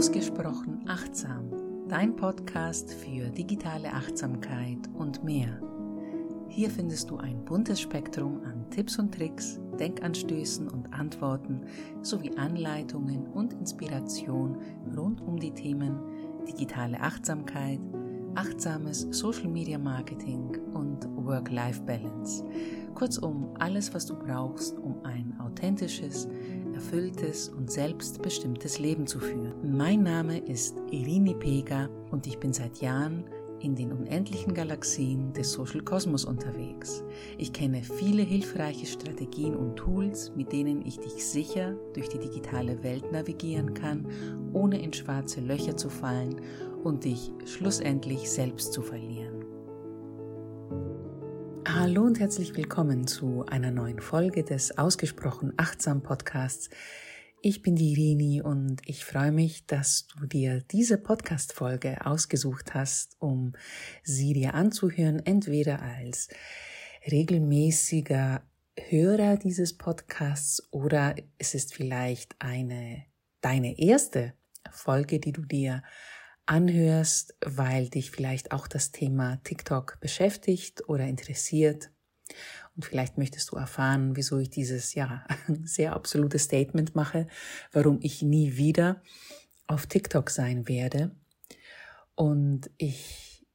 [0.00, 1.50] Ausgesprochen achtsam,
[1.86, 5.60] dein Podcast für digitale Achtsamkeit und mehr.
[6.48, 11.66] Hier findest du ein buntes Spektrum an Tipps und Tricks, Denkanstößen und Antworten
[12.00, 14.56] sowie Anleitungen und Inspiration
[14.96, 16.00] rund um die Themen
[16.48, 17.80] digitale Achtsamkeit,
[18.34, 22.44] achtsames Social Media Marketing und Work-Life-Balance.
[22.94, 26.28] Kurzum, alles, was du brauchst, um ein authentisches,
[26.74, 29.54] erfülltes und selbstbestimmtes Leben zu führen.
[29.76, 33.24] Mein Name ist Irini Pega und ich bin seit Jahren
[33.60, 37.04] in den unendlichen Galaxien des Social Kosmos unterwegs.
[37.36, 42.82] Ich kenne viele hilfreiche Strategien und Tools, mit denen ich dich sicher durch die digitale
[42.82, 44.06] Welt navigieren kann,
[44.52, 46.40] ohne in schwarze Löcher zu fallen
[46.84, 49.44] und dich schlussendlich selbst zu verlieren.
[51.68, 56.70] Hallo und herzlich willkommen zu einer neuen Folge des Ausgesprochen Achtsam Podcasts.
[57.42, 63.16] Ich bin die Irini und ich freue mich, dass du dir diese Podcast-Folge ausgesucht hast,
[63.18, 63.52] um
[64.02, 66.28] sie dir anzuhören, entweder als
[67.10, 68.42] regelmäßiger
[68.78, 73.04] Hörer dieses Podcasts oder es ist vielleicht eine,
[73.40, 74.34] deine erste
[74.70, 75.82] Folge, die du dir
[76.50, 81.92] anhörst, weil dich vielleicht auch das Thema TikTok beschäftigt oder interessiert.
[82.74, 85.24] Und vielleicht möchtest du erfahren, wieso ich dieses, ja,
[85.62, 87.28] sehr absolute Statement mache,
[87.70, 89.00] warum ich nie wieder
[89.68, 91.14] auf TikTok sein werde.
[92.16, 93.46] Und ich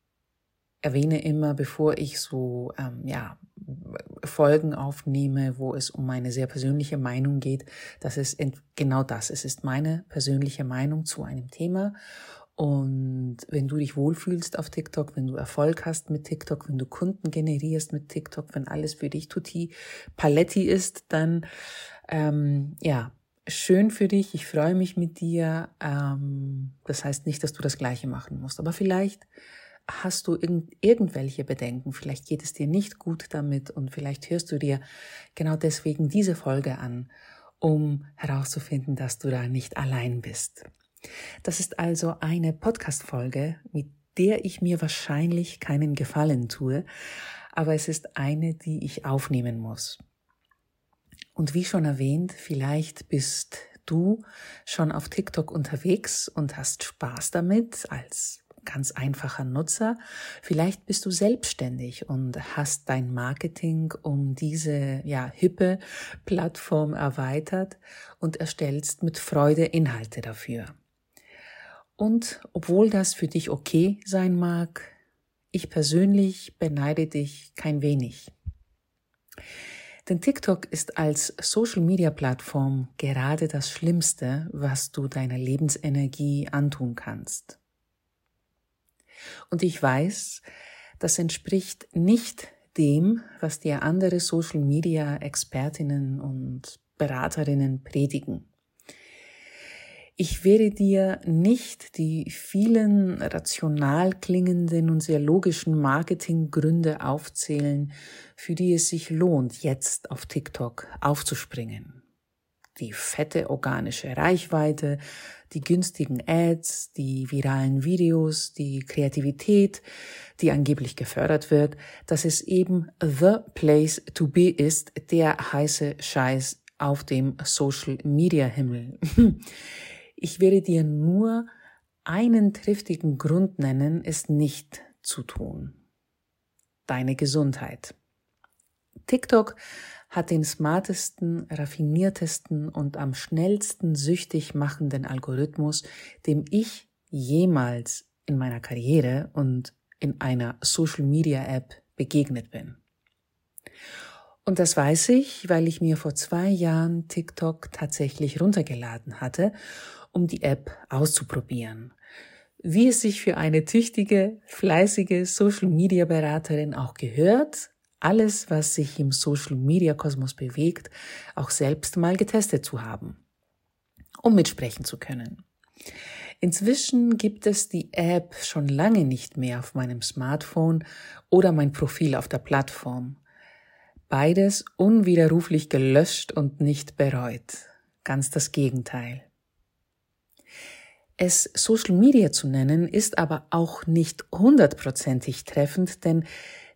[0.81, 3.37] erwähne immer, bevor ich so, ähm, ja,
[4.23, 7.65] Folgen aufnehme, wo es um meine sehr persönliche Meinung geht,
[7.99, 8.37] dass es
[8.75, 11.93] genau das, es ist meine persönliche Meinung zu einem Thema
[12.55, 16.85] und wenn du dich wohlfühlst auf TikTok, wenn du Erfolg hast mit TikTok, wenn du
[16.85, 19.73] Kunden generierst mit TikTok, wenn alles für dich tutti
[20.15, 21.45] paletti ist, dann
[22.07, 23.11] ähm, ja,
[23.47, 24.33] schön für dich.
[24.33, 25.69] Ich freue mich mit dir.
[25.81, 29.27] Ähm, das heißt nicht, dass du das Gleiche machen musst, aber vielleicht
[29.87, 34.51] hast du irgend, irgendwelche Bedenken, vielleicht geht es dir nicht gut damit und vielleicht hörst
[34.51, 34.79] du dir
[35.35, 37.11] genau deswegen diese Folge an,
[37.59, 40.65] um herauszufinden, dass du da nicht allein bist.
[41.43, 46.85] Das ist also eine Podcast-Folge, mit der ich mir wahrscheinlich keinen Gefallen tue,
[47.51, 49.97] aber es ist eine, die ich aufnehmen muss.
[51.33, 54.21] Und wie schon erwähnt, vielleicht bist du
[54.65, 59.97] schon auf TikTok unterwegs und hast Spaß damit als ganz einfacher Nutzer.
[60.41, 65.79] Vielleicht bist du selbstständig und hast dein Marketing um diese ja hippe
[66.25, 67.77] Plattform erweitert
[68.19, 70.65] und erstellst mit Freude Inhalte dafür.
[71.95, 74.81] Und obwohl das für dich okay sein mag,
[75.51, 78.31] ich persönlich beneide dich kein wenig.
[80.09, 87.59] Denn TikTok ist als Social-Media-Plattform gerade das Schlimmste, was du deiner Lebensenergie antun kannst.
[89.49, 90.41] Und ich weiß,
[90.99, 98.47] das entspricht nicht dem, was dir andere Social-Media-Expertinnen und Beraterinnen predigen.
[100.17, 107.91] Ich werde dir nicht die vielen rational klingenden und sehr logischen Marketinggründe aufzählen,
[108.37, 112.01] für die es sich lohnt, jetzt auf TikTok aufzuspringen.
[112.79, 114.99] Die fette organische Reichweite,
[115.51, 119.81] die günstigen Ads, die viralen Videos, die Kreativität,
[120.39, 126.61] die angeblich gefördert wird, dass es eben the place to be ist, der heiße Scheiß
[126.77, 128.97] auf dem Social Media Himmel.
[130.15, 131.47] Ich werde dir nur
[132.03, 135.73] einen triftigen Grund nennen, es nicht zu tun.
[136.87, 137.95] Deine Gesundheit.
[139.07, 139.55] TikTok
[140.09, 145.83] hat den smartesten, raffiniertesten und am schnellsten süchtig machenden Algorithmus,
[146.25, 152.77] dem ich jemals in meiner Karriere und in einer Social Media App begegnet bin.
[154.45, 159.53] Und das weiß ich, weil ich mir vor zwei Jahren TikTok tatsächlich runtergeladen hatte
[160.15, 161.93] um die App auszuprobieren.
[162.63, 167.69] Wie es sich für eine tüchtige, fleißige Social-Media-Beraterin auch gehört,
[167.99, 170.89] alles, was sich im Social-Media-Kosmos bewegt,
[171.35, 173.17] auch selbst mal getestet zu haben,
[174.21, 175.43] um mitsprechen zu können.
[176.39, 180.85] Inzwischen gibt es die App schon lange nicht mehr auf meinem Smartphone
[181.29, 183.17] oder mein Profil auf der Plattform.
[184.07, 187.67] Beides unwiderruflich gelöscht und nicht bereut.
[188.03, 189.24] Ganz das Gegenteil.
[191.17, 196.25] Es Social Media zu nennen, ist aber auch nicht hundertprozentig treffend, denn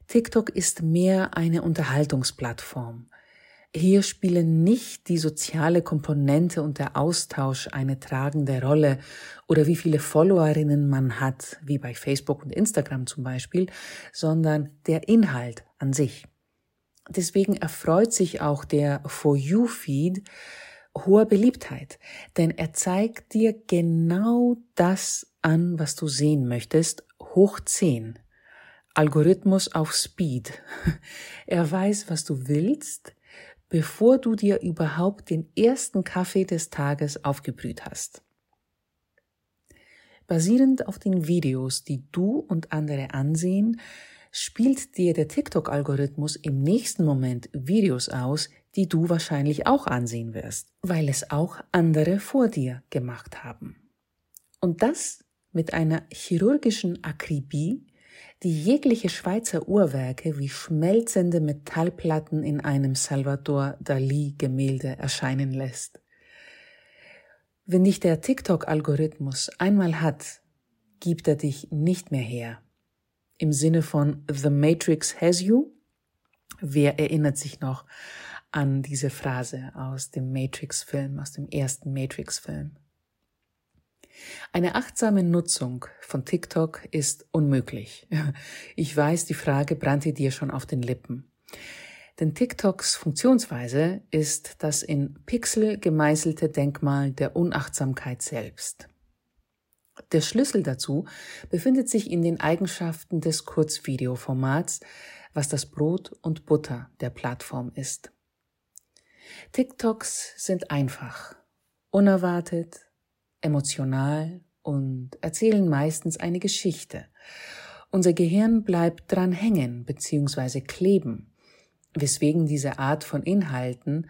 [0.08, 3.10] TikTok ist mehr eine Unterhaltungsplattform.
[3.76, 8.98] Hier spielen nicht die soziale Komponente und der Austausch eine tragende Rolle
[9.48, 13.68] oder wie viele Followerinnen man hat, wie bei Facebook und Instagram zum Beispiel,
[14.12, 16.26] sondern der Inhalt an sich.
[17.10, 20.24] Deswegen erfreut sich auch der For You Feed
[21.06, 22.00] hoher Beliebtheit,
[22.38, 28.20] denn er zeigt dir genau das an, was du sehen möchtest, hoch 10.
[28.94, 30.62] Algorithmus auf Speed.
[31.48, 33.16] Er weiß, was du willst,
[33.70, 38.24] bevor du dir überhaupt den ersten Kaffee des Tages aufgebrüht hast.
[40.28, 43.80] Basierend auf den Videos, die du und andere ansehen,
[44.32, 50.72] spielt dir der TikTok-Algorithmus im nächsten Moment Videos aus, die du wahrscheinlich auch ansehen wirst,
[50.82, 53.90] weil es auch andere vor dir gemacht haben.
[54.62, 57.86] Und das mit einer chirurgischen Akribie,
[58.44, 66.00] die jegliche Schweizer Uhrwerke wie schmelzende Metallplatten in einem Salvador Dali Gemälde erscheinen lässt.
[67.66, 70.42] Wenn dich der TikTok-Algorithmus einmal hat,
[71.00, 72.62] gibt er dich nicht mehr her.
[73.38, 75.72] Im Sinne von The Matrix has you?
[76.62, 77.86] Wer erinnert sich noch
[78.52, 82.76] an diese Phrase aus dem Matrix-Film, aus dem ersten Matrix-Film?
[84.52, 88.08] Eine achtsame Nutzung von TikTok ist unmöglich.
[88.76, 91.32] Ich weiß, die Frage brannte dir schon auf den Lippen.
[92.20, 98.90] Denn TikToks Funktionsweise ist das in Pixel gemeißelte Denkmal der Unachtsamkeit selbst.
[100.12, 101.06] Der Schlüssel dazu
[101.50, 104.82] befindet sich in den Eigenschaften des Kurzvideoformats,
[105.34, 108.12] was das Brot und Butter der Plattform ist.
[109.52, 111.36] TikToks sind einfach,
[111.92, 112.88] unerwartet,
[113.42, 117.06] emotional und erzählen meistens eine Geschichte.
[117.92, 120.62] Unser Gehirn bleibt dran hängen bzw.
[120.62, 121.34] kleben,
[121.96, 124.10] weswegen diese Art von Inhalten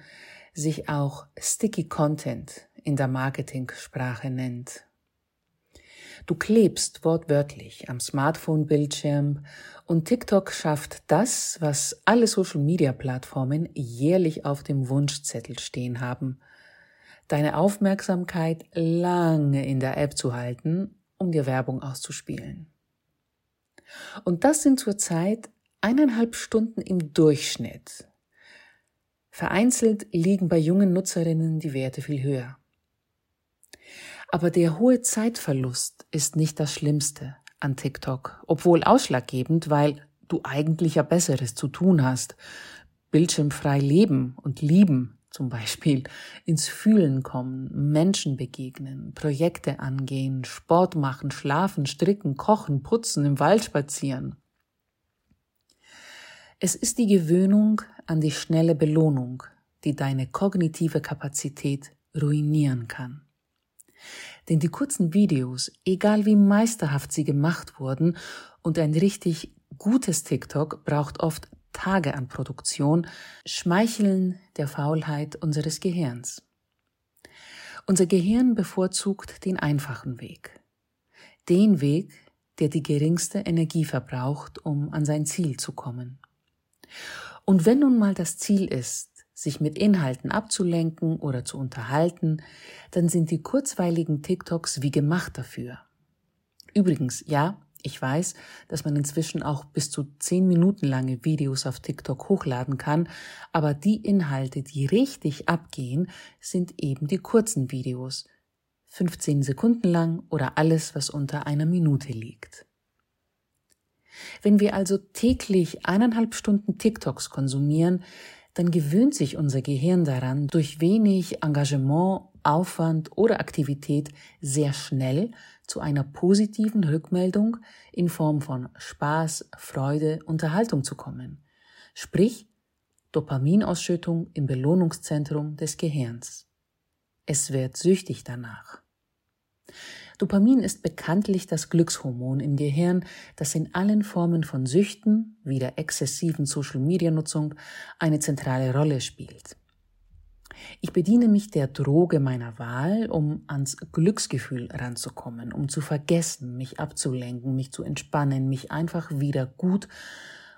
[0.54, 4.86] sich auch Sticky Content in der Marketingsprache nennt.
[6.30, 9.46] Du klebst wortwörtlich am Smartphone-Bildschirm
[9.88, 16.40] und TikTok schafft das, was alle Social-Media-Plattformen jährlich auf dem Wunschzettel stehen haben–
[17.30, 22.68] deine Aufmerksamkeit lange in der App zu halten, um dir Werbung auszuspielen.
[24.26, 25.50] Und das sind zurzeit
[25.80, 28.08] eineinhalb Stunden im Durchschnitt.
[29.32, 32.59] Vereinzelt liegen bei jungen Nutzerinnen die Werte viel höher.
[34.32, 40.96] Aber der hohe Zeitverlust ist nicht das Schlimmste an TikTok, obwohl ausschlaggebend, weil du eigentlich
[40.96, 42.36] ja Besseres zu tun hast.
[43.12, 46.04] Bildschirmfrei leben und lieben zum Beispiel
[46.46, 53.64] ins Fühlen kommen, Menschen begegnen, Projekte angehen, Sport machen, schlafen, stricken, kochen, putzen, im Wald
[53.64, 54.36] spazieren.
[56.60, 59.44] Es ist die Gewöhnung an die schnelle Belohnung,
[59.84, 63.29] die deine kognitive Kapazität ruinieren kann.
[64.48, 68.18] Denn die kurzen Videos, egal wie meisterhaft sie gemacht wurden,
[68.62, 73.08] und ein richtig gutes TikTok braucht oft Tage an Produktion
[73.46, 76.42] schmeicheln der Faulheit unseres Gehirns.
[77.86, 80.60] Unser Gehirn bevorzugt den einfachen Weg.
[81.48, 82.12] Den Weg,
[82.60, 86.20] der die geringste Energie verbraucht, um an sein Ziel zu kommen.
[87.46, 92.42] Und wenn nun mal das Ziel ist, sich mit Inhalten abzulenken oder zu unterhalten,
[92.92, 95.80] dann sind die kurzweiligen TikToks wie gemacht dafür.
[96.74, 98.34] Übrigens, ja, ich weiß,
[98.68, 103.08] dass man inzwischen auch bis zu zehn Minuten lange Videos auf TikTok hochladen kann,
[103.54, 106.10] aber die Inhalte, die richtig abgehen,
[106.42, 108.28] sind eben die kurzen Videos.
[108.88, 112.66] 15 Sekunden lang oder alles, was unter einer Minute liegt.
[114.42, 118.04] Wenn wir also täglich eineinhalb Stunden TikToks konsumieren,
[118.60, 124.10] dann gewöhnt sich unser Gehirn daran, durch wenig Engagement, Aufwand oder Aktivität
[124.42, 125.32] sehr schnell
[125.66, 127.56] zu einer positiven Rückmeldung
[127.94, 131.42] in Form von Spaß, Freude, Unterhaltung zu kommen.
[131.94, 132.50] Sprich,
[133.14, 136.46] Dopaminausschüttung im Belohnungszentrum des Gehirns.
[137.26, 138.82] Es wird süchtig danach.
[140.20, 143.06] Dopamin ist bekanntlich das Glückshormon im Gehirn,
[143.38, 147.56] das in allen Formen von Süchten, wie der exzessiven Social-Media-Nutzung,
[148.00, 149.56] eine zentrale Rolle spielt.
[150.82, 156.82] Ich bediene mich der Droge meiner Wahl, um ans Glücksgefühl ranzukommen, um zu vergessen, mich
[156.82, 159.88] abzulenken, mich zu entspannen, mich einfach wieder gut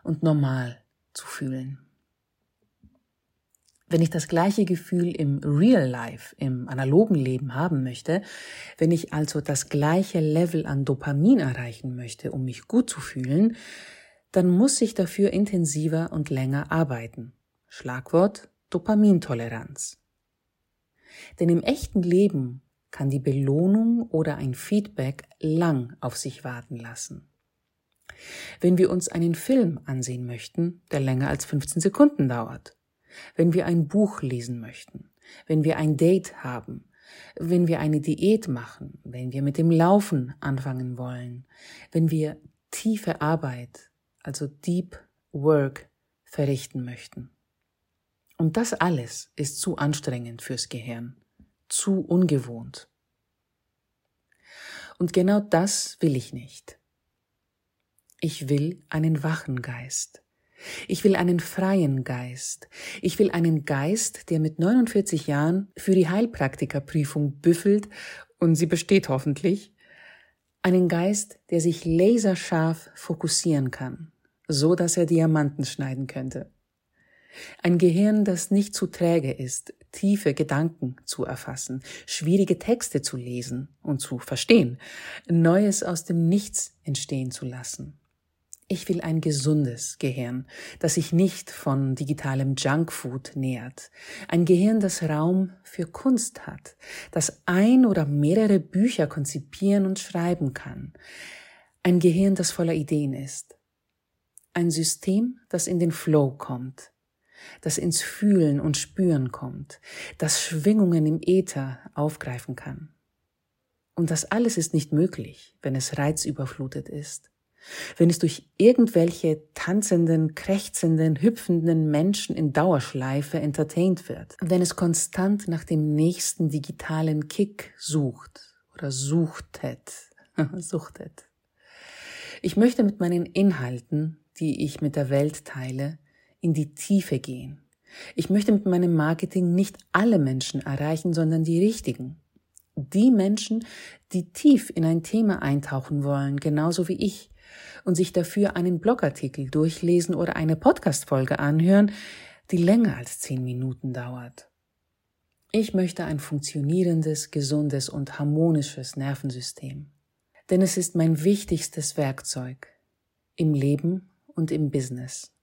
[0.01, 0.79] und normal
[1.13, 1.77] zu fühlen.
[3.91, 8.21] Wenn ich das gleiche Gefühl im Real Life, im analogen Leben haben möchte,
[8.77, 13.57] wenn ich also das gleiche Level an Dopamin erreichen möchte, um mich gut zu fühlen,
[14.31, 17.33] dann muss ich dafür intensiver und länger arbeiten.
[17.67, 19.97] Schlagwort Dopamintoleranz.
[21.41, 27.27] Denn im echten Leben kann die Belohnung oder ein Feedback lang auf sich warten lassen.
[28.61, 32.77] Wenn wir uns einen Film ansehen möchten, der länger als 15 Sekunden dauert,
[33.35, 35.09] wenn wir ein Buch lesen möchten,
[35.47, 36.85] wenn wir ein Date haben,
[37.35, 41.45] wenn wir eine Diät machen, wenn wir mit dem Laufen anfangen wollen,
[41.91, 42.39] wenn wir
[42.71, 43.91] tiefe Arbeit,
[44.23, 44.99] also Deep
[45.31, 45.89] Work,
[46.23, 47.29] verrichten möchten.
[48.37, 51.17] Und das alles ist zu anstrengend fürs Gehirn,
[51.69, 52.89] zu ungewohnt.
[54.97, 56.79] Und genau das will ich nicht.
[58.19, 60.23] Ich will einen wachen Geist.
[60.87, 62.69] Ich will einen freien Geist.
[63.01, 67.89] Ich will einen Geist, der mit 49 Jahren für die Heilpraktikerprüfung büffelt
[68.39, 69.73] und sie besteht hoffentlich.
[70.63, 74.11] Einen Geist, der sich laserscharf fokussieren kann,
[74.47, 76.51] so dass er Diamanten schneiden könnte.
[77.63, 83.69] Ein Gehirn, das nicht zu träge ist, tiefe Gedanken zu erfassen, schwierige Texte zu lesen
[83.81, 84.77] und zu verstehen,
[85.29, 88.00] Neues aus dem Nichts entstehen zu lassen.
[88.71, 90.47] Ich will ein gesundes Gehirn,
[90.79, 93.91] das sich nicht von digitalem Junkfood nährt.
[94.29, 96.77] Ein Gehirn, das Raum für Kunst hat,
[97.11, 100.93] das ein oder mehrere Bücher konzipieren und schreiben kann.
[101.83, 103.57] Ein Gehirn, das voller Ideen ist.
[104.53, 106.93] Ein System, das in den Flow kommt,
[107.59, 109.81] das ins Fühlen und Spüren kommt,
[110.17, 112.95] das Schwingungen im Äther aufgreifen kann.
[113.95, 117.30] Und das alles ist nicht möglich, wenn es reizüberflutet ist
[117.97, 125.47] wenn es durch irgendwelche tanzenden, krächzenden, hüpfenden Menschen in Dauerschleife entertaint wird, wenn es konstant
[125.47, 129.93] nach dem nächsten digitalen Kick sucht oder suchtet,
[130.57, 131.27] suchtet.
[132.41, 135.99] Ich möchte mit meinen Inhalten, die ich mit der Welt teile,
[136.39, 137.61] in die Tiefe gehen.
[138.15, 142.21] Ich möchte mit meinem Marketing nicht alle Menschen erreichen, sondern die richtigen.
[142.75, 143.65] Die Menschen,
[144.13, 147.29] die tief in ein Thema eintauchen wollen, genauso wie ich,
[147.83, 151.91] und sich dafür einen Blogartikel durchlesen oder eine Podcastfolge anhören,
[152.51, 154.49] die länger als zehn Minuten dauert.
[155.51, 159.91] Ich möchte ein funktionierendes, gesundes und harmonisches Nervensystem.
[160.49, 162.67] Denn es ist mein wichtigstes Werkzeug
[163.35, 165.35] im Leben und im Business.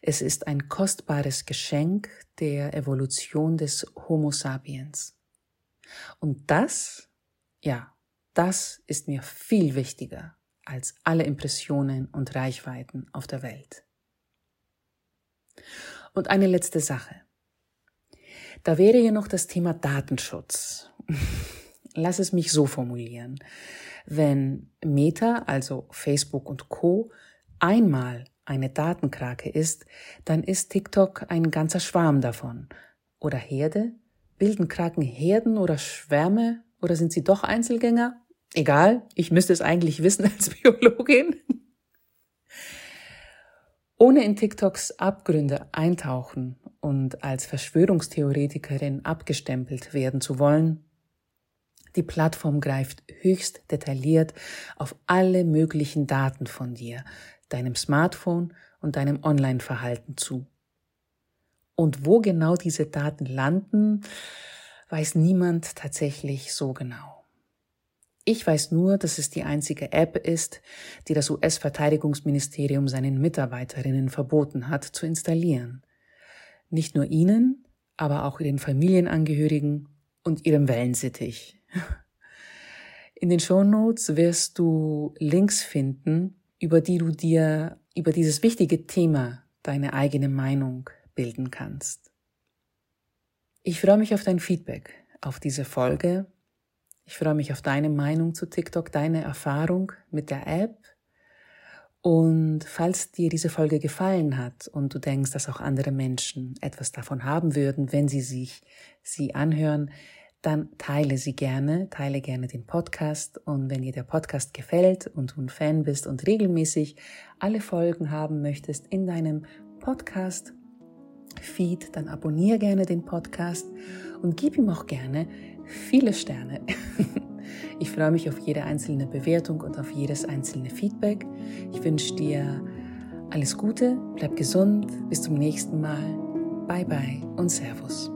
[0.00, 2.08] Es ist ein kostbares Geschenk
[2.38, 5.16] der Evolution des Homo sapiens.
[6.20, 7.08] Und das,
[7.62, 7.94] ja,
[8.34, 10.35] das ist mir viel wichtiger
[10.66, 13.84] als alle Impressionen und Reichweiten auf der Welt.
[16.12, 17.22] Und eine letzte Sache.
[18.62, 20.90] Da wäre hier noch das Thema Datenschutz.
[21.94, 23.38] Lass es mich so formulieren.
[24.04, 27.10] Wenn Meta, also Facebook und Co,
[27.58, 29.86] einmal eine Datenkrake ist,
[30.24, 32.68] dann ist TikTok ein ganzer Schwarm davon.
[33.18, 33.92] Oder Herde?
[34.38, 36.62] Bilden Kraken Herden oder Schwärme?
[36.82, 38.25] Oder sind sie doch Einzelgänger?
[38.54, 41.36] Egal, ich müsste es eigentlich wissen als Biologin.
[43.98, 50.84] Ohne in TikToks Abgründe eintauchen und als Verschwörungstheoretikerin abgestempelt werden zu wollen,
[51.96, 54.34] die Plattform greift höchst detailliert
[54.76, 57.02] auf alle möglichen Daten von dir,
[57.48, 60.46] deinem Smartphone und deinem Online-Verhalten zu.
[61.74, 64.02] Und wo genau diese Daten landen,
[64.90, 67.15] weiß niemand tatsächlich so genau.
[68.28, 70.60] Ich weiß nur, dass es die einzige App ist,
[71.06, 75.82] die das US-Verteidigungsministerium seinen Mitarbeiterinnen verboten hat zu installieren.
[76.68, 77.64] Nicht nur ihnen,
[77.96, 79.88] aber auch ihren Familienangehörigen
[80.24, 81.62] und ihrem Wellensittich.
[83.14, 89.44] In den Shownotes wirst du Links finden, über die du dir über dieses wichtige Thema
[89.62, 92.10] deine eigene Meinung bilden kannst.
[93.62, 96.26] Ich freue mich auf dein Feedback auf diese Folge
[97.06, 100.76] ich freue mich auf deine Meinung zu TikTok, deine Erfahrung mit der App.
[102.02, 106.92] Und falls dir diese Folge gefallen hat und du denkst, dass auch andere Menschen etwas
[106.92, 108.62] davon haben würden, wenn sie sich
[109.02, 109.90] sie anhören,
[110.42, 115.36] dann teile sie gerne, teile gerne den Podcast und wenn dir der Podcast gefällt und
[115.36, 116.96] du ein Fan bist und regelmäßig
[117.38, 119.44] alle Folgen haben möchtest in deinem
[119.80, 120.52] Podcast
[121.40, 123.66] Feed, dann abonniere gerne den Podcast
[124.22, 125.28] und gib ihm auch gerne
[125.66, 126.60] viele Sterne.
[127.78, 131.26] Ich freue mich auf jede einzelne Bewertung und auf jedes einzelne Feedback.
[131.72, 132.62] Ich wünsche dir
[133.30, 136.18] alles Gute, bleib gesund, bis zum nächsten Mal.
[136.66, 138.10] Bye bye und Servus.